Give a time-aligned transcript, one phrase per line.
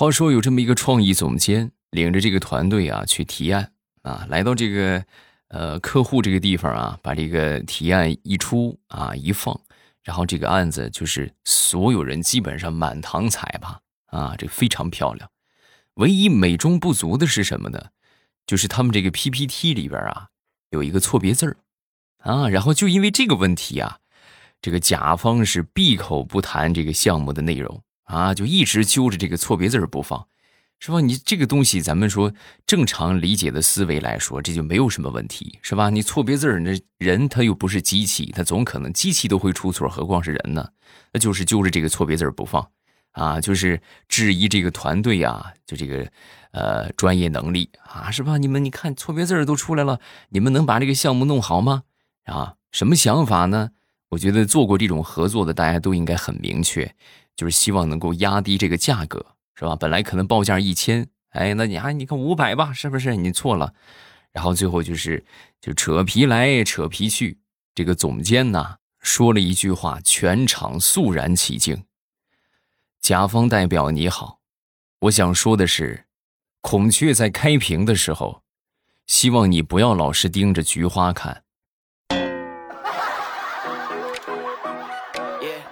[0.00, 5.04] 话说有这么一个创意总监，领着这个团队啊去提案啊，来到这个
[5.48, 9.60] 呃客户这个地方啊，把这个提案一出啊一放，
[10.02, 15.30] 然后这个案子就是所有人基本上满堂彩吧啊，这非常漂亮。
[15.96, 17.88] 唯一美中不足的是什么呢？
[18.46, 20.28] 就是他们这个 PPT 里边啊
[20.70, 21.58] 有一个错别字儿
[22.22, 23.98] 啊，然后就因为这个问题啊，
[24.62, 27.82] 这个甲方是闭口不谈这个项目的内容。
[28.10, 30.26] 啊，就一直揪着这个错别字不放，
[30.80, 31.00] 是吧？
[31.00, 32.32] 你这个东西，咱们说
[32.66, 35.90] 正常理解的思维来说，这就没有什么问题，是吧？
[35.90, 40.68] 你错别字那人他又不是机器，他总可能机器都会出错，何况是人呢？
[41.12, 42.68] 那就是揪着这个错别字不放，
[43.12, 46.10] 啊，就是质疑这个团队啊，就这个
[46.50, 48.38] 呃专业能力啊，是吧？
[48.38, 51.84] 你们你看错别字都出来了，你们能把这个项目弄好吗？
[52.24, 53.70] 啊，什么想法呢？
[54.08, 56.92] 我觉得做过这种合作的，大家都应该很明确。
[57.40, 59.74] 就是希望能够压低这个价格，是吧？
[59.74, 63.16] 本来可能报价一千，哎，那你啊，你看五百吧，是不是？
[63.16, 63.72] 你错了，
[64.30, 65.24] 然后最后就是
[65.58, 67.40] 就扯皮来扯皮去。
[67.74, 71.84] 这个总监呢说了一句话，全场肃然起敬。
[73.00, 74.40] 甲方代表你好，
[74.98, 76.04] 我想说的是，
[76.60, 78.42] 孔雀在开屏的时候，
[79.06, 81.44] 希望你不要老是盯着菊花看。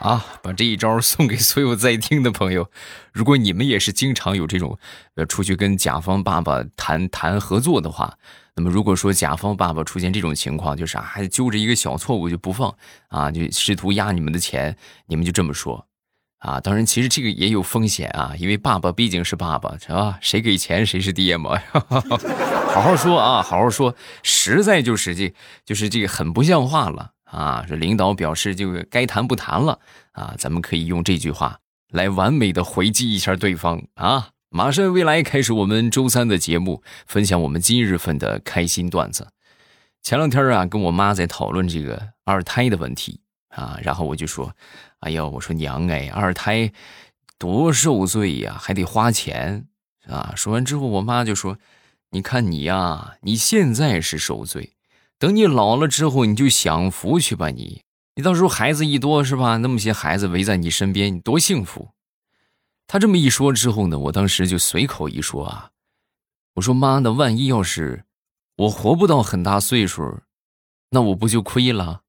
[0.09, 2.71] 啊，把这一招送给所有在听的朋友。
[3.13, 4.79] 如果你们也是经常有这种，
[5.17, 8.17] 呃，出去跟甲方爸爸谈谈合作的话，
[8.57, 12.75] 那么如果说甲方爸爸出现这种情况，就是啊，揪着一个小错误就不放，
[13.09, 14.75] 啊，就试图压你们的钱，
[15.09, 15.87] 你们就这么说，
[16.39, 20.17] 啊，当然其实这个也有风险啊，因为爸爸毕竟是爸爸，是吧？
[20.23, 21.61] 谁给钱谁是爹嘛。
[22.73, 25.35] 好好说啊，好好说，实在就是这，
[25.67, 27.13] 就是这个很不像话了。
[27.31, 29.79] 啊，这领导表示就该谈不谈了
[30.13, 31.59] 啊，咱们可以用这句话
[31.91, 34.31] 来完美的回击一下对方啊。
[34.51, 39.29] 马上未来开始我们周三的节目，分享我们今日份的开心段子。
[40.03, 44.55] 前两天啊，跟我妈在讨论这个二胎的问题啊，然后我就说，
[45.01, 46.73] 哎呀，我说娘哎，二胎
[47.37, 49.67] 多受罪呀，还得花钱
[50.07, 50.33] 啊。
[50.35, 51.59] 说完之后，我妈就说，
[52.11, 54.73] 你看你呀，你现在是受罪。
[55.19, 57.49] 等你老了之后，你就享福去吧。
[57.49, 57.83] 你，
[58.15, 59.57] 你到时候孩子一多是吧？
[59.57, 61.89] 那么些孩子围在你身边，你多幸福。
[62.87, 65.71] 他这么一说之后呢，我当时就随口一说啊，
[66.55, 68.05] 我说妈的，万一要是
[68.57, 70.21] 我活不到很大岁数，
[70.91, 72.03] 那我不就亏了？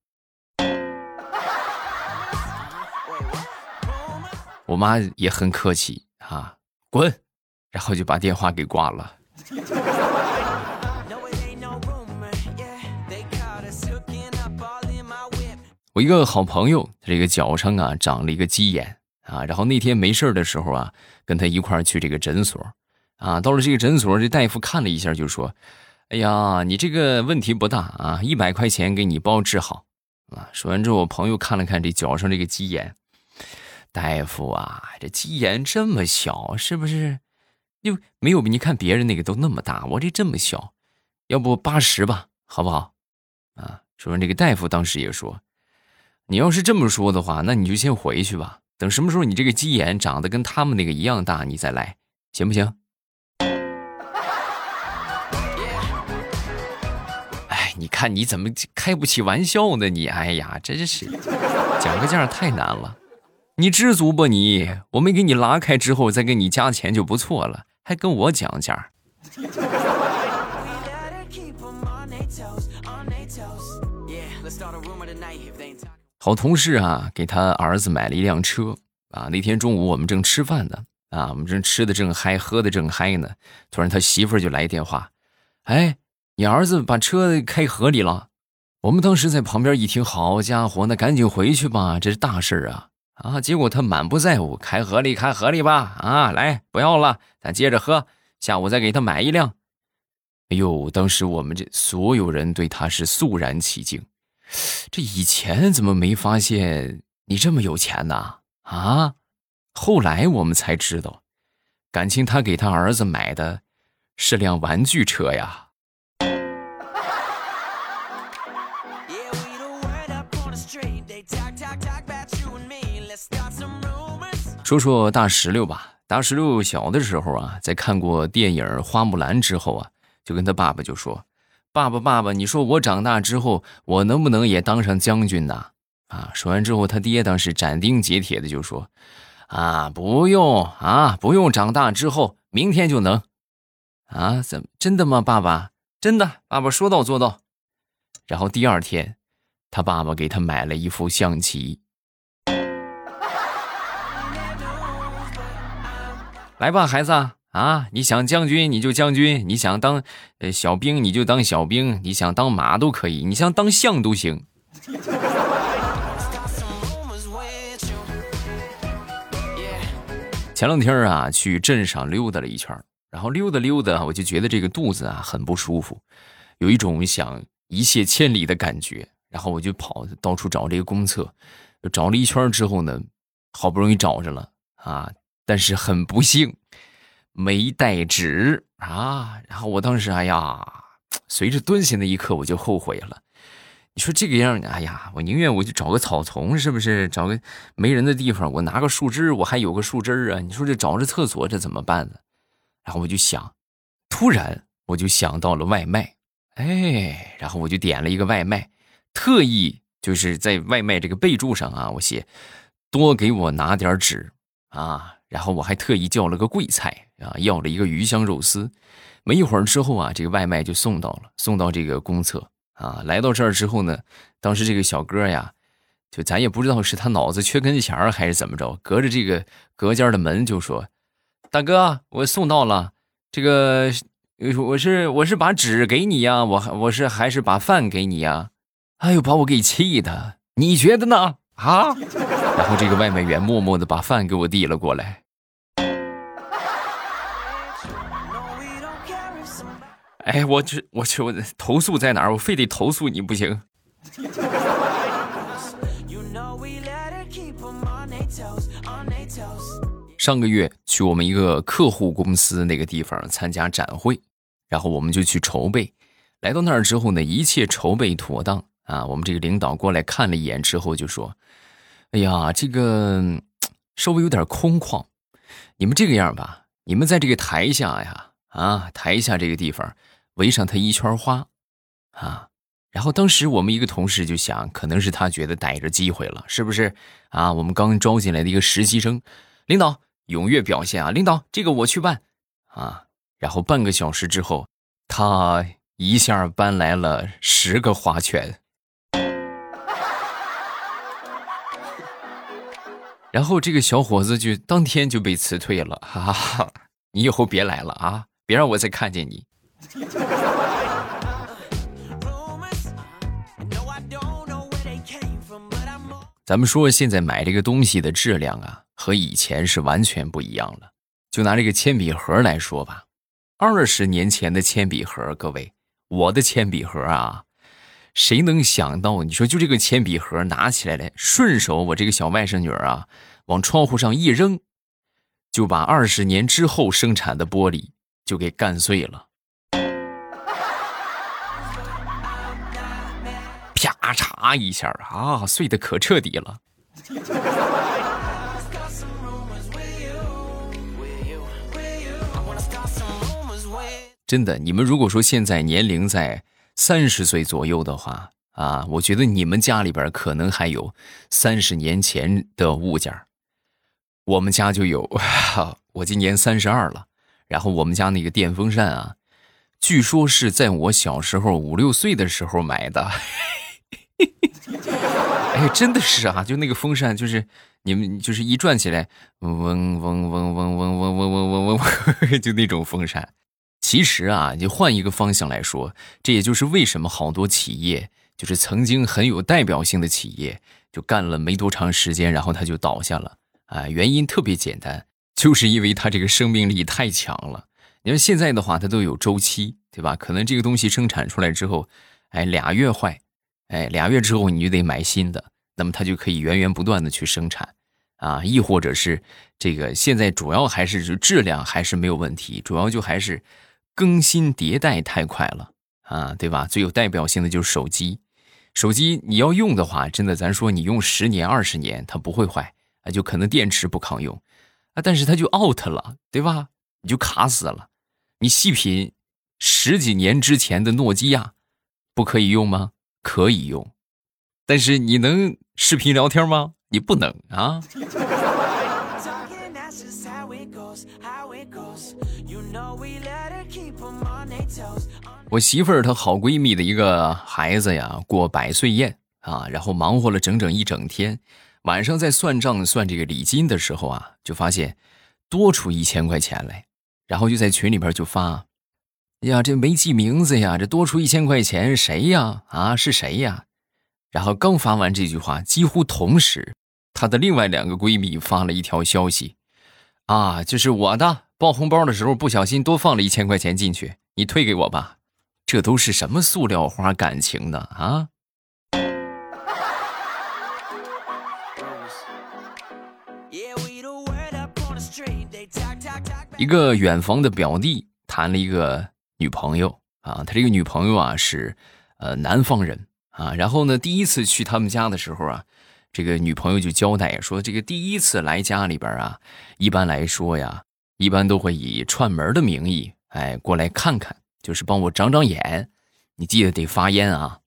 [4.68, 6.56] 我妈也很客气啊，
[6.92, 7.12] 滚，
[7.72, 9.16] 然后就把电话给挂了。
[16.00, 20.94] 我一个好朋友，他这个脚上啊长了一个鸡眼啊，然后那天没事的时候啊，
[21.26, 22.74] 跟他一块儿去这个诊所，
[23.18, 25.54] 啊，到了这个诊所，这大夫看了一下就说
[26.08, 29.84] ：“哎呀，你这个问题不大啊，一百块钱给你包治好。”
[30.34, 32.96] 啊，说完之后，我朋友看了看这脚上这个鸡眼，
[33.92, 37.20] 大夫啊，这鸡眼这么小，是不是？
[37.82, 40.72] 又没有你看别人那个都那么大，我这这么小，
[41.28, 42.94] 要不八十吧，好不好？
[43.56, 45.42] 啊，说完这个大夫当时也说。
[46.32, 48.60] 你要是这么说的话，那你就先回去吧。
[48.78, 51.96] 等什么时候你这个鸡眼长得跟他们那个一样大，你再来，
[52.34, 52.72] 行不行？
[57.48, 59.90] 哎，你看你怎么开不起玩笑呢？
[59.90, 61.08] 你哎呀，真是
[61.80, 62.96] 讲个价太难了。
[63.56, 68.92] 你知足吧你，我没给你拉开之后再给你加钱就不错了，还跟我讲价。
[76.22, 78.76] 好同事啊，给他儿子买了一辆车
[79.12, 79.30] 啊。
[79.32, 83.30] 那天中午我们正吃饭呢，啊，我们正吃的正嗨，喝的正嗨呢。
[83.72, 85.12] 突然他媳妇就来电话，
[85.64, 85.96] 哎，
[86.36, 88.28] 你儿子把车开河里了。
[88.82, 93.42] 我们当时在旁边一听，好家伙，那赶紧回去吧，这是大事啊啊！
[93.42, 98.08] 结果他满不在乎，开河里，开河里吧，啊，来，不要了，咱接着喝，
[98.42, 99.54] 下午再给他买一辆。
[100.50, 104.02] 哎呦，当时我们这所有人对他是肃然起敬。
[104.92, 108.40] 这以前怎么没发现你这么有钱呢？
[108.64, 109.14] 啊！
[109.74, 111.22] 后来我们才知道，
[111.92, 113.62] 感情他给他儿子买的
[114.18, 115.68] 是辆玩具车呀。
[124.64, 129.90] 说说大石榴吧，大石榴小的时候啊，在看过电影《花木兰》之后啊，
[130.24, 131.26] 就跟他爸爸就说。
[131.72, 135.68] 爸爸，爸爸，你说我长大之后，我能不能也当上将军呢？
[136.08, 136.32] 啊！
[136.34, 138.90] 说完之后，他爹当时斩钉截铁的就说
[139.48, 143.22] ：“啊，不用啊，不用，长大之后明天就能。
[144.08, 145.22] 啊，怎真的吗？
[145.22, 145.70] 爸爸，
[146.02, 147.42] 真的，爸爸说到做到。
[148.26, 149.18] 然后第二天，
[149.70, 151.82] 他爸爸给他买了一副象棋。
[156.58, 160.04] 来吧，孩子啊，你想将军你就将军，你想当
[160.38, 164.46] 呃小兵你就当小兵，你想当马都可以，你想当象都行。
[170.54, 172.78] 前两天啊，去镇上溜达了一圈，
[173.10, 176.00] 然后溜达溜达，我就觉得这个肚子啊很不舒服，
[176.60, 179.08] 有一种想一泻千里的感觉。
[179.30, 181.34] 然后我就跑到处找这个公厕，
[181.92, 183.00] 找了一圈之后呢，
[183.54, 185.12] 好不容易找着了啊，
[185.46, 186.56] 但是很不幸
[187.40, 189.42] 没带纸啊。
[189.48, 190.60] 然后我当时哎呀，
[191.30, 193.22] 随着蹲下那一刻，我就后悔了。
[193.94, 197.08] 你说这个样，哎呀，我宁愿我就找个草丛，是不是？
[197.08, 197.40] 找个
[197.76, 200.40] 没人的地方，我拿个树枝，我还有个树枝啊。
[200.40, 202.16] 你说这找着厕所，这怎么办呢？
[202.84, 203.54] 然后我就想，
[204.10, 206.16] 突然我就想到了外卖，
[206.56, 208.70] 哎，然后我就点了一个外卖，
[209.14, 212.26] 特意就是在外卖这个备注上啊，我写
[212.92, 214.32] 多给我拿点纸
[214.70, 215.16] 啊。
[215.30, 218.70] 然后我还特意叫了个贵菜啊，要了一个鱼香肉丝。
[219.24, 222.50] 没一会儿之后啊，这个外卖就送到了，送到这个公厕。
[222.74, 224.00] 啊，来到这儿之后呢，
[224.40, 225.52] 当时这个小哥呀，
[226.10, 229.46] 就咱也不知道是他脑子缺根弦儿还是怎么着，隔着这个
[229.76, 230.88] 隔间的门就说
[231.52, 232.94] ：“大哥，我送到了，
[233.32, 233.92] 这个
[234.58, 238.52] 我是我是把纸给你呀，我我是还是把饭给你呀？”
[239.00, 241.36] 哎呦，把我给气的，你觉得呢？
[241.56, 241.94] 啊？
[242.60, 245.24] 然后这个外卖员默默的把饭给我递了过来。
[250.26, 252.34] 哎，我这我这我投诉在哪儿？
[252.34, 253.62] 我非得投诉你不行。
[260.18, 264.20] 上个月去我们一个客户公司那个地方参加展会，
[264.68, 265.94] 然后我们就去筹备。
[266.42, 269.06] 来到那儿之后呢，一切筹备妥当啊。
[269.06, 271.34] 我们这个领导过来看了一眼之后就说
[272.12, 273.42] ：“哎呀，这个
[273.96, 275.06] 稍微有点空旷。
[275.78, 279.96] 你们这个样吧，你们在这个台下呀，啊，台下这个地方。”
[280.36, 281.48] 围上他一圈花，
[282.12, 282.48] 啊，
[282.92, 286.96] 然后当时我们一个同事就想，可能是他觉得逮着机会了，是不是
[287.28, 287.52] 啊？
[287.52, 289.22] 我们刚招进来的一个实习生，
[289.66, 292.22] 领导踊跃表现啊，领导这个我去办
[292.68, 293.04] 啊。
[293.38, 294.66] 然后半个小时之后，
[295.10, 295.66] 他
[295.98, 298.62] 一下搬来了十个花圈，
[303.32, 306.74] 然后这个小伙子就当天就被辞退了，哈哈哈，
[307.12, 309.46] 你以后别来了啊，别让我再看见你。
[316.44, 320.90] 咱们说，现在买这个东西的质量啊，和以前是完全不一样了。
[321.30, 323.04] 就拿这个铅笔盒来说吧，
[323.60, 325.72] 二十年前的铅笔盒，各位，
[326.08, 327.44] 我的铅笔盒啊，
[328.20, 329.24] 谁能想到？
[329.24, 333.08] 你说，就这个铅笔盒拿起来了，顺手我这个小外甥女儿啊，
[333.46, 334.60] 往窗户上一扔，
[335.54, 337.92] 就把二十年之后生产的玻璃
[338.26, 339.28] 就给干碎了。
[343.74, 346.58] 啪嚓一下啊，碎的可彻底了。
[354.28, 356.44] 真的，你们如果说现在年龄在
[356.80, 360.96] 三十岁左右的话啊，我觉得你们家里边可能还有
[361.30, 363.14] 三十年前的物件
[364.24, 365.06] 我们家就有，
[365.92, 367.08] 我今年三十二了，
[367.50, 369.16] 然后我们家那个电风扇啊，
[369.82, 373.12] 据说是在我小时候五六岁的时候买的。
[375.56, 377.46] 哎，真的是啊，就那个风扇，就是
[377.84, 379.10] 你们就是一转起来，
[379.40, 383.34] 嗡嗡嗡嗡嗡嗡嗡嗡嗡嗡嗡，就那种风扇。
[383.82, 393.88] 其实啊，你换一个方向来说，这也就是为什么好多企业，就是曾经很有代表性的企业，就干了没多长时间，然后它就倒下了啊。
[393.88, 395.06] 原因特别简单，
[395.36, 397.66] 就是因为它这个生命力太强了。
[398.04, 400.16] 你看现在的话，它都有周期，对吧？
[400.16, 401.88] 可能这个东西生产出来之后，
[402.30, 403.20] 哎，俩月坏。
[403.70, 407.76] 哎，俩月之后你就得买新的，那么它就可以源源不断的去生产，
[408.16, 409.22] 啊，亦或者是
[409.60, 413.40] 这个现在主要还是质量还是没有问题，主要就还是
[414.00, 415.72] 更新迭代太快了
[416.04, 416.66] 啊，对吧？
[416.66, 418.22] 最有代表性的就是手机，
[418.74, 424.42] 手机你要用的话，真的咱说你用十年二十年它不会坏啊，就可能电池不抗用
[424.94, 426.70] 啊，但是它就 out 了，对吧？
[427.02, 427.90] 你就卡死了。
[428.40, 429.12] 你细品
[429.60, 431.56] 十几年之前的诺基亚，
[432.16, 432.92] 不可以用吗？
[433.22, 433.92] 可以用，
[434.66, 436.76] 但是你能视频聊天吗？
[436.88, 437.82] 你不能啊。
[445.50, 451.40] 我媳妇儿她好闺蜜的一个孩子呀，过百岁宴啊，然后忙活了整整一整天，
[451.84, 454.96] 晚上在算账算这个礼金的时候啊，就发现
[455.50, 456.86] 多出一千块钱来，
[457.26, 458.66] 然后就在群里边就发，
[459.42, 462.64] 呀，这没记名字呀，这多出一千块钱谁呀？
[462.68, 463.66] 啊，是谁呀？
[464.30, 466.76] 然后刚发完这句话，几乎同时，
[467.14, 469.56] 她的另外两个闺蜜发了一条消息，
[470.28, 475.18] 啊，就是我的包红包的时候不小心多放了一千块钱进去，你退给我吧。
[475.66, 477.80] 这都是什么塑料花感情呢？
[477.92, 478.30] 啊！
[486.56, 491.76] 一个远房的表弟谈了一个女朋友啊，他这个女朋友啊是
[492.20, 495.66] 呃南方人啊，然后呢第一次去他们家的时候啊，
[496.14, 499.42] 这个女朋友就交代说，这个第一次来家里边啊，
[499.78, 500.84] 一般来说呀，
[501.18, 504.36] 一般都会以串门的名义，哎过来看看。
[504.62, 505.90] 就是帮我长长眼，
[506.36, 507.60] 你记得得发烟啊。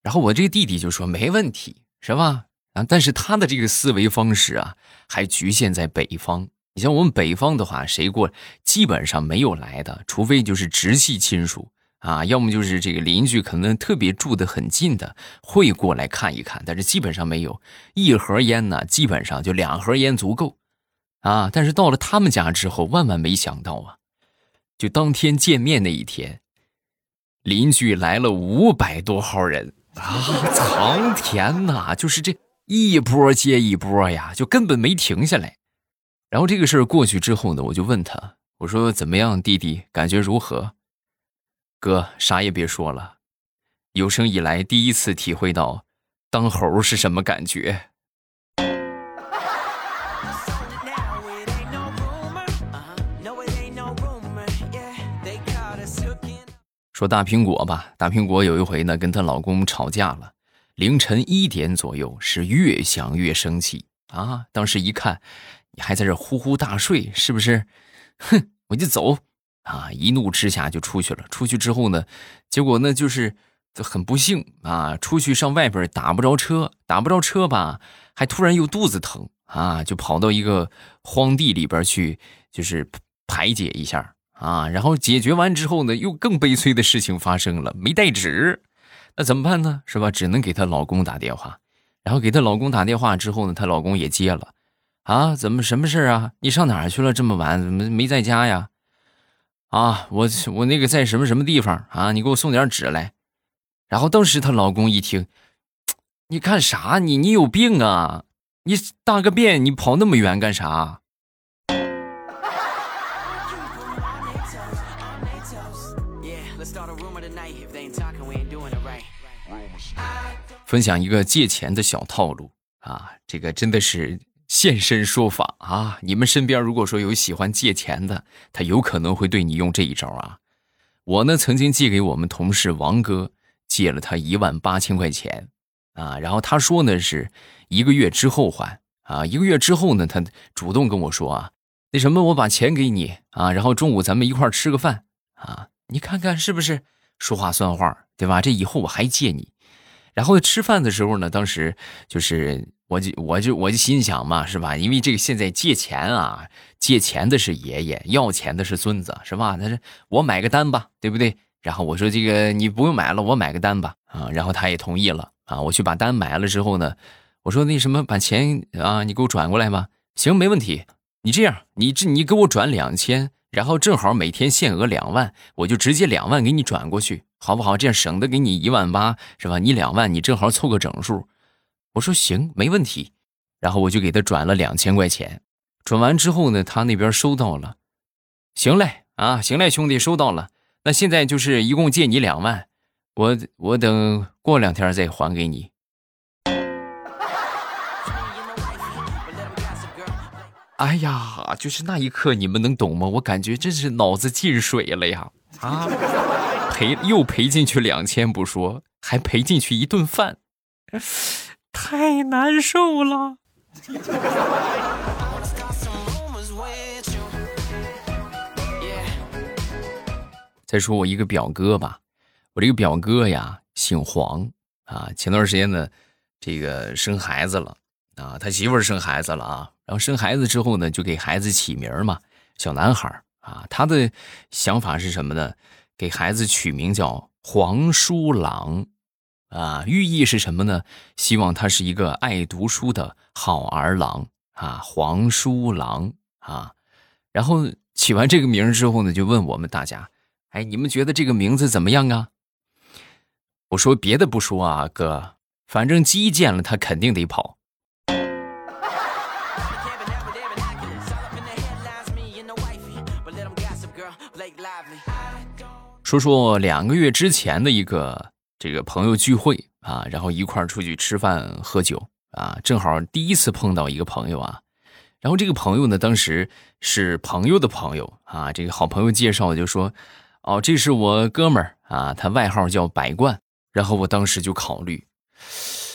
[0.00, 2.44] 然后我这个弟弟就说没问题，是吧？
[2.74, 4.76] 啊，但是他的这个思维方式啊，
[5.08, 6.48] 还局限在北方。
[6.74, 17.60] 你像我们北方的话，谁过基本上没有来的，除非就是直系亲属啊，要么就是这个邻居，可能特别住得很近的会过来看一看，但是基本上没有。
[17.94, 20.58] 一盒烟呢，基本上就两盒烟足够
[21.22, 21.50] 啊。
[21.52, 23.96] 但是到了他们家之后，万万没想到啊。
[24.80, 26.40] 就当天见面那一天，
[27.42, 30.22] 邻居来了五百多号人啊！
[30.54, 32.34] 苍天呐，就是这
[32.64, 35.58] 一波接一波呀，就根本没停下来。
[36.30, 40.72] 然后这个事儿过去之后呢，我就问他，我说怎么样，弟弟感觉如何？
[41.78, 43.18] 哥，啥也别说了，
[43.92, 45.84] 有生以来第一次体会到
[46.30, 47.89] 当猴是什么感觉。
[57.00, 60.34] 说大苹果吧，大苹果有一回呢，跟她老公吵架了，
[60.74, 64.44] 凌晨一点左右，是越想越生气啊！
[64.52, 65.22] 当时一看，
[65.70, 67.64] 你还在这呼呼大睡，是不是？
[68.18, 69.16] 哼，我就走
[69.62, 69.88] 啊！
[69.90, 71.24] 一怒之下就出去了。
[71.30, 72.04] 出去之后呢，
[72.50, 73.34] 结果呢就是
[73.72, 77.80] 就很不幸啊，出去上外边打不着车，打不着车吧，
[78.14, 80.70] 还突然又肚子疼啊，就跑到一个
[81.02, 82.18] 荒地里边去，
[82.52, 82.90] 就是
[83.26, 84.16] 排解一下。
[84.40, 88.62] 啊，然后解决完之后呢，又更悲催的事情发生了，没带纸，
[89.16, 89.82] 那怎么办呢？
[89.84, 90.10] 是吧？
[90.10, 91.58] 只能给她老公打电话，
[92.02, 94.54] 然后给她老公打电话之后呢，她老公也接了，
[95.02, 96.32] 啊，怎么什么事啊？
[96.40, 97.12] 你上哪儿去了？
[97.12, 98.70] 这么晚怎么没在家呀？
[99.68, 102.12] 啊，我我那个在什么什么地方啊？
[102.12, 103.12] 你给我送点纸来。
[103.88, 105.26] 然后当时她老公一听，
[106.28, 106.98] 你干啥？
[106.98, 108.24] 你你有病啊？
[108.64, 111.00] 你大个便，你跑那么远干啥？
[120.70, 125.98] 分享一个借钱的小套路啊，这个真的是现身说法啊！
[126.00, 130.38] 你们身边如果说有喜欢借钱的，他有可能会对你用这一招啊。
[131.02, 133.32] 我呢曾经借给我们同事王哥，
[133.66, 135.48] 借了他一万八千块钱
[135.94, 137.32] 啊，然后他说呢是
[137.66, 140.22] 一个月之后还啊，一个月之后呢他
[140.54, 141.50] 主动跟我说啊，
[141.90, 145.02] 那什么我把钱给你啊，然后中午咱们一块吃个饭
[145.34, 146.84] 啊，你看看是不是
[147.18, 148.40] 说话算话对吧？
[148.40, 149.50] 这以后我还借你。
[150.14, 151.76] 然后吃饭的时候呢，当时
[152.08, 154.76] 就是我就我就我就心想嘛，是吧？
[154.76, 156.46] 因为这个现在借钱啊，
[156.78, 159.56] 借钱的是爷爷，要钱的是孙子，是吧？
[159.56, 161.36] 他说我买个单吧，对不对？
[161.62, 165.60] 然后我说这个你不用买了，我买个单吧，啊，然后他也同意了啊。
[165.60, 166.94] 我去把单买了之后呢，
[167.42, 169.88] 我说那什么，把钱啊，你给我转过来吧。
[170.16, 170.84] 行，没问题。
[171.22, 177.24] 你这样，你这你给我转两千，然后正好每天限额两万，我就直接两万给你转过去。
[177.42, 177.76] 好不好？
[177.76, 179.58] 这样省得给你一万八，是吧？
[179.58, 181.26] 你两万，你正好凑个整数。
[181.94, 183.12] 我说行，没问题。
[183.58, 185.40] 然后我就给他转了两千块钱。
[185.82, 187.76] 转完之后呢，他那边收到了。
[188.54, 190.50] 行嘞，啊，行嘞，兄弟，收到了。
[190.84, 192.68] 那现在就是一共借你两万，
[193.16, 195.70] 我我等过两天再还给你。
[200.76, 203.06] 哎呀，就是那一刻，你们能懂吗？
[203.06, 205.30] 我感觉真是脑子进水了呀！
[205.60, 205.88] 啊。
[206.80, 210.38] 赔又赔进去两千不说，还赔进去一顿饭，
[211.72, 213.36] 太难受了。
[220.64, 222.00] 再说我一个表哥吧，
[222.54, 224.50] 我这个表哥呀姓黄
[224.84, 225.86] 啊，前段时间呢，
[226.40, 227.76] 这个生孩子了
[228.16, 232.18] 啊，他媳妇儿生孩子了啊，然后生孩子之后呢，就给孩子起名嘛，
[232.56, 234.10] 小男孩啊，他的
[234.50, 235.52] 想法是什么呢？
[236.00, 238.86] 给孩子取名叫黄书郎，
[239.50, 240.82] 啊，寓意是什么呢？
[241.18, 246.72] 希望他是一个爱读书的好儿郎啊，黄书郎啊。
[247.32, 250.08] 然后起完这个名之后呢，就问我们大家，
[250.48, 252.28] 哎，你们觉得这个名字怎么样啊？
[253.68, 257.58] 我说别的不说啊，哥，反正鸡见了他肯定得跑。
[266.10, 274.58] 说说两个月之前的一个这个朋友聚会啊，然后一块儿出去吃饭喝酒啊，正好第一次碰到一个朋友啊，
[275.20, 276.50] 然后这个朋友呢，当时
[276.80, 279.92] 是朋友的朋友啊，这个好朋友介绍就说，
[280.42, 283.40] 哦，这是我哥们儿啊，他外号叫百冠，
[283.72, 285.06] 然后我当时就考虑，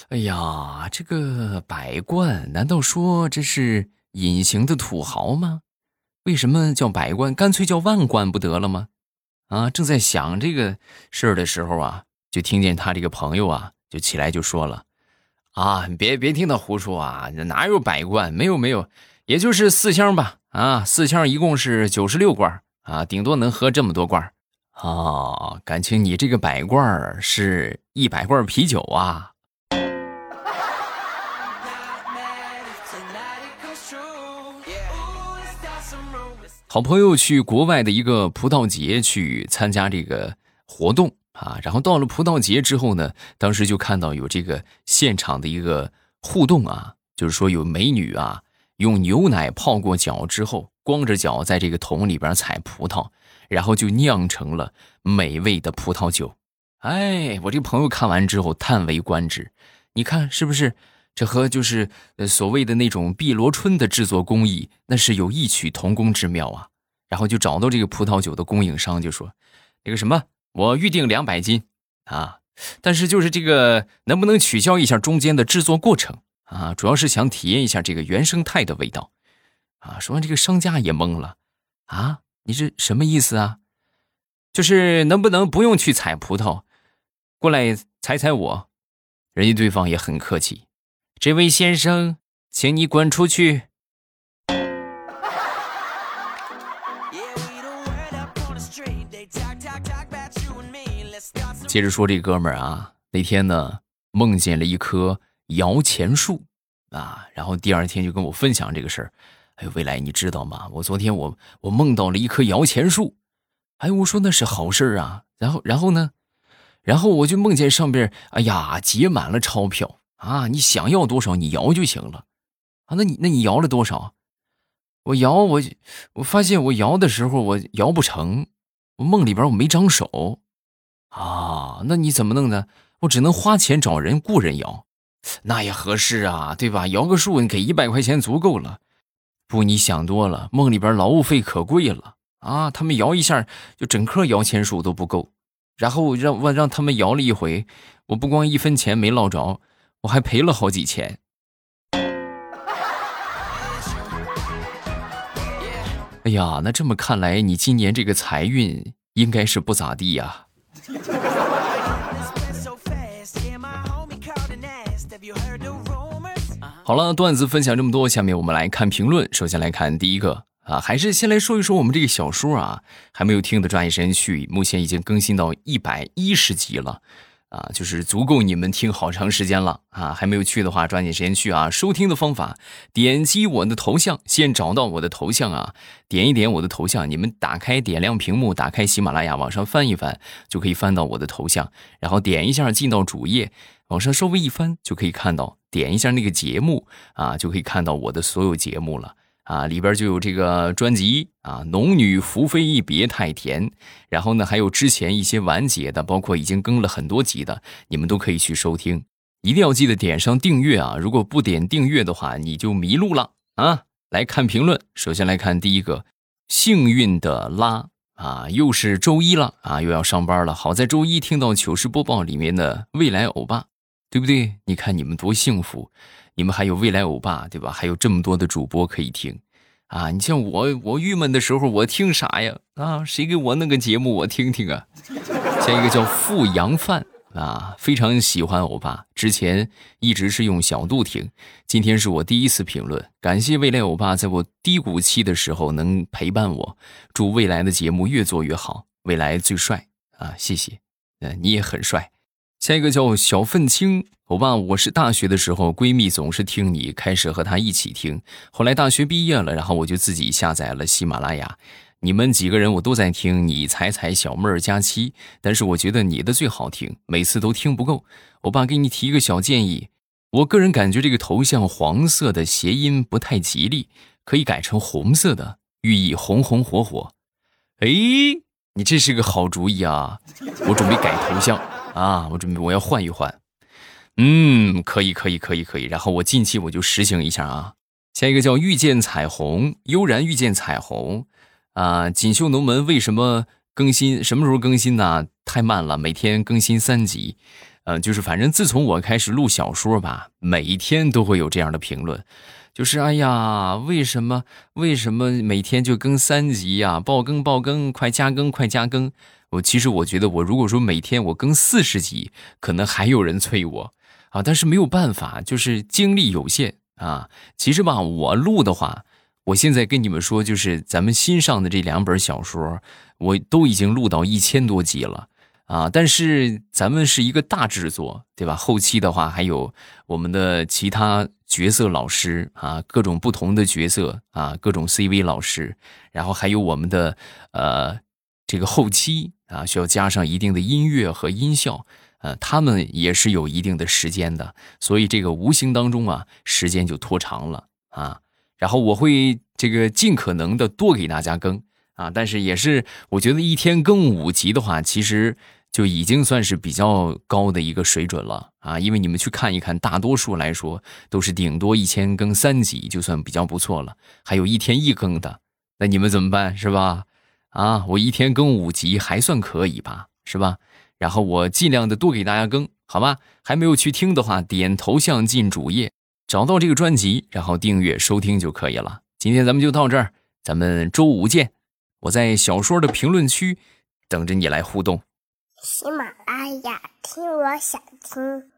[0.07, 5.59] 哎呀，这个百冠难道说这是隐形的土豪吗？
[6.23, 7.35] 为什么叫百冠？
[7.35, 8.87] 干脆叫万贯不得了吗？
[9.47, 10.77] 啊，正在想这个
[11.11, 14.83] 事儿的时候啊，就听见他这个朋友啊，就起来就说了
[15.53, 18.33] ：“啊，你别别听他胡说啊，哪有百罐？
[18.33, 18.89] 没有没有，
[19.25, 20.37] 也就是四箱吧。
[20.49, 24.31] 啊，四箱一共是九十六罐啊，顶多能喝这么多罐
[24.71, 25.59] 啊。
[25.63, 29.33] 感情你这个百罐是一百罐啤酒啊。”
[36.75, 40.35] 好朋友去国外的一个葡萄节去参加这个
[40.67, 48.41] 活动啊，然后到了葡萄节之后呢，当时就看到有这个现场的一个互动啊，就是说有美女啊
[48.75, 53.07] 用牛奶泡过脚之后，光着脚在这个桶里边采葡萄，
[53.47, 56.35] 然后就酿成了美味的葡萄酒。
[56.79, 59.53] 哎，我这个朋友看完之后叹为观止，
[59.93, 60.73] 你看是不是？
[61.15, 66.67] 这和就是呃所谓的那种碧螺春的制作工艺，那是有异曲同工之妙啊。
[67.07, 69.31] 然后就找到这个葡萄酒的供应商，就说
[69.85, 71.63] ：“那个什么，我预定两百斤
[72.05, 72.39] 啊，
[72.81, 76.73] 但是就是这个能不能取消一下中间的制作过程啊？
[76.73, 79.11] 主要是想体验一下这个原生态的味道
[79.79, 81.37] 啊。”说完，这个商家也懵了
[81.85, 83.59] 啊，你是什么意思啊？
[84.51, 86.63] 就是能不能不用去采葡萄，
[87.37, 88.69] 过来采采我？
[89.35, 90.63] 人家对方也很客气。
[91.17, 92.17] 这位先生，
[92.51, 93.63] 请你滚出去。
[101.67, 103.79] 接着说这哥们儿啊，那天呢
[104.11, 106.43] 梦见了一棵摇钱树
[106.91, 109.11] 啊，然后第二天就跟我分享这个事儿。
[109.55, 110.67] 哎，未来你知道吗？
[110.71, 113.17] 我昨天我我梦到了一棵摇钱树。
[113.77, 115.23] 哎，我说那是好事啊。
[115.37, 116.11] 然后然后呢？
[116.81, 120.01] 然后我就梦见上边，哎呀，结满了钞票。
[120.17, 122.25] 啊，你想要多少你摇就行了，
[122.85, 124.13] 啊，那你那你摇了多少？
[125.03, 125.61] 我摇我
[126.13, 128.47] 我发现我摇的时候我摇不成，
[128.97, 130.39] 我梦里边我没张手，
[131.09, 132.65] 啊，那你怎么弄呢？
[133.01, 134.85] 我只能花钱找人雇人摇，
[135.43, 136.87] 那也合适啊，对吧？
[136.87, 138.79] 摇个树你给一百块钱足够了，
[139.47, 143.45] 不，你想多了，梦里边劳务费可贵了啊，他们摇一下
[143.77, 145.31] 就整棵摇钱树都不够，
[145.77, 147.67] 然后让我让他们摇了一回，
[148.07, 149.59] 我不光一分钱没捞着。
[150.05, 151.17] 我还赔了好几千。
[156.23, 160.45] 哎呀，那这么看来，你今年这个财运应该是不咋地呀。
[166.83, 169.27] 好了，段子分享这么多，下面我们来看评论。
[169.31, 177.01] 首先来看第一个啊，还是先来说一说我们这个小说啊，还没有听的抓紧时间去，目前已经更新到一百一十集了。
[177.49, 180.13] 啊，就是足够你们听好长时间了啊！
[180.13, 181.69] 还没有去的话，抓紧时间去啊！
[181.69, 182.57] 收听的方法，
[182.91, 185.73] 点击我的头像，先找到我的头像啊，
[186.09, 193.51] 点一点我的头像，你们打开点亮屏幕，打开喜马拉雅，往上翻一翻，就可以翻到我的头像，然后点一下进到主页，
[193.87, 199.15] 往上稍微一翻，就可以看到，点一下那个节目啊，就可以看到我的所有节目了。
[199.45, 203.67] 啊，里边就有这个专辑啊，《农女福妃一别太甜》，
[204.09, 209.05] 然后呢，还有之前一些完结的，包括已经更了很多集的，你们都可以去收听。
[209.41, 210.97] 一定要记得点上订阅啊！
[210.99, 213.83] 如果不点订阅的话，你就迷路了啊！
[214.09, 216.05] 来看评论，首先来看第一个，
[216.47, 220.55] 幸运的拉啊，又是周一了啊，又要上班了。
[220.55, 223.65] 好在周一听到糗事播报里面的未来欧巴，
[224.15, 224.55] 对不对？
[224.63, 225.91] 你看你们多幸福。
[226.35, 227.69] 你们还有未来欧巴，对吧？
[227.69, 229.37] 还有这么多的主播可以听，
[229.87, 230.09] 啊！
[230.09, 232.57] 你像我，我郁闷的时候，我听啥呀？
[232.75, 234.87] 啊，谁给我弄个节目，我听听啊。
[235.59, 239.05] 下一个叫富阳范啊，非常喜欢欧巴。
[239.13, 241.29] 之前一直是用小度听，
[241.67, 243.09] 今天是我第一次评论。
[243.19, 246.77] 感谢未来欧巴在我低谷期的时候能陪伴我，
[247.13, 250.33] 祝未来的节目越做越好，未来最帅啊！
[250.37, 250.79] 谢谢，
[251.19, 252.14] 嗯，你也很帅。
[252.65, 261.59] 下一个叫小愤青，欧巴，我是大学的时候闺蜜总是听你，开始和她一起听，后来大学毕业了，然后我就自己下载了喜马拉雅。
[261.99, 268.03] 你们几个人我都在听，你踩踩小妹儿佳期，但是我觉得你的最好听，每次都听不够。
[268.41, 269.89] 我爸给你提一个小建议，
[270.31, 273.89] 我个人感觉这个头像黄色的谐音不太吉利，
[274.23, 277.11] 可以改成红色的，寓意红红火火。
[277.81, 277.87] 哎，
[278.73, 280.17] 你这是个好主意啊！
[280.67, 281.61] 我准备改头像
[281.95, 283.39] 啊，我准备我要换一换。
[284.17, 287.73] 嗯，可以可以可以可以，然后我近期我就实行一下啊。
[288.13, 291.25] 下一个叫遇见彩虹，悠然遇见彩虹。
[291.73, 294.21] 啊，锦绣龙门为什么更新？
[294.23, 295.27] 什么时候更新呢？
[295.45, 297.37] 太慢了，每天更新三集。
[297.85, 302.23] 嗯，就是反正自从我开始录小说吧，每一天都会有这样的评论，
[302.75, 306.99] 就是哎呀，为什么为什么每天就更三集呀？
[306.99, 309.13] 爆更爆更，快加更快加更！
[309.51, 313.93] 我其实我觉得，我如果说每天我更四十集，可能还有人催我
[314.31, 317.29] 啊，但是没有办法，就是精力有限啊。
[317.55, 319.05] 其实吧，我录的话。
[319.45, 322.81] 我现在跟你们说，就是咱们新上的这两本小说，
[323.19, 325.29] 我都已经录到一千多集了
[325.65, 325.89] 啊！
[325.91, 328.55] 但是咱们是一个大制作，对吧？
[328.55, 329.73] 后期的话还有
[330.05, 335.75] 我们的其他角色老师啊，各种不同的角色啊，各种 CV 老师，
[336.11, 337.17] 然后还有我们的
[337.51, 337.99] 呃
[338.45, 341.85] 这个后期啊，需要加上一定的音乐和音效，
[342.19, 348.21] 呃，他们也是有一定的时间的，所以这个无形当中啊，时间就拖长了啊。
[348.57, 351.61] 然后我会这个尽可能的多给大家更
[351.95, 355.35] 啊，但是也是我觉得一天更五集的话，其实
[355.71, 358.79] 就已经算是比较高的一个水准了啊。
[358.79, 365.39] 因为你们去看一看，大多数来说都是顶多一天更三集就算比较不错了，还有一天一更的，
[365.79, 367.03] 那你们怎么办是吧？
[367.49, 370.57] 啊，我一天更五集还算可以吧，是吧？
[370.97, 373.17] 然后我尽量的多给大家更，好吧？
[373.41, 375.91] 还没有去听的话，点头像进主页。
[376.27, 379.01] 找到这个专辑，然后订阅收听就可以了。
[379.19, 380.11] 今天咱们就到这儿，
[380.43, 381.54] 咱们周五见。
[382.05, 383.57] 我在小说的评论区
[384.07, 385.01] 等着你来互动。
[385.63, 388.51] 喜马拉雅，听我想听。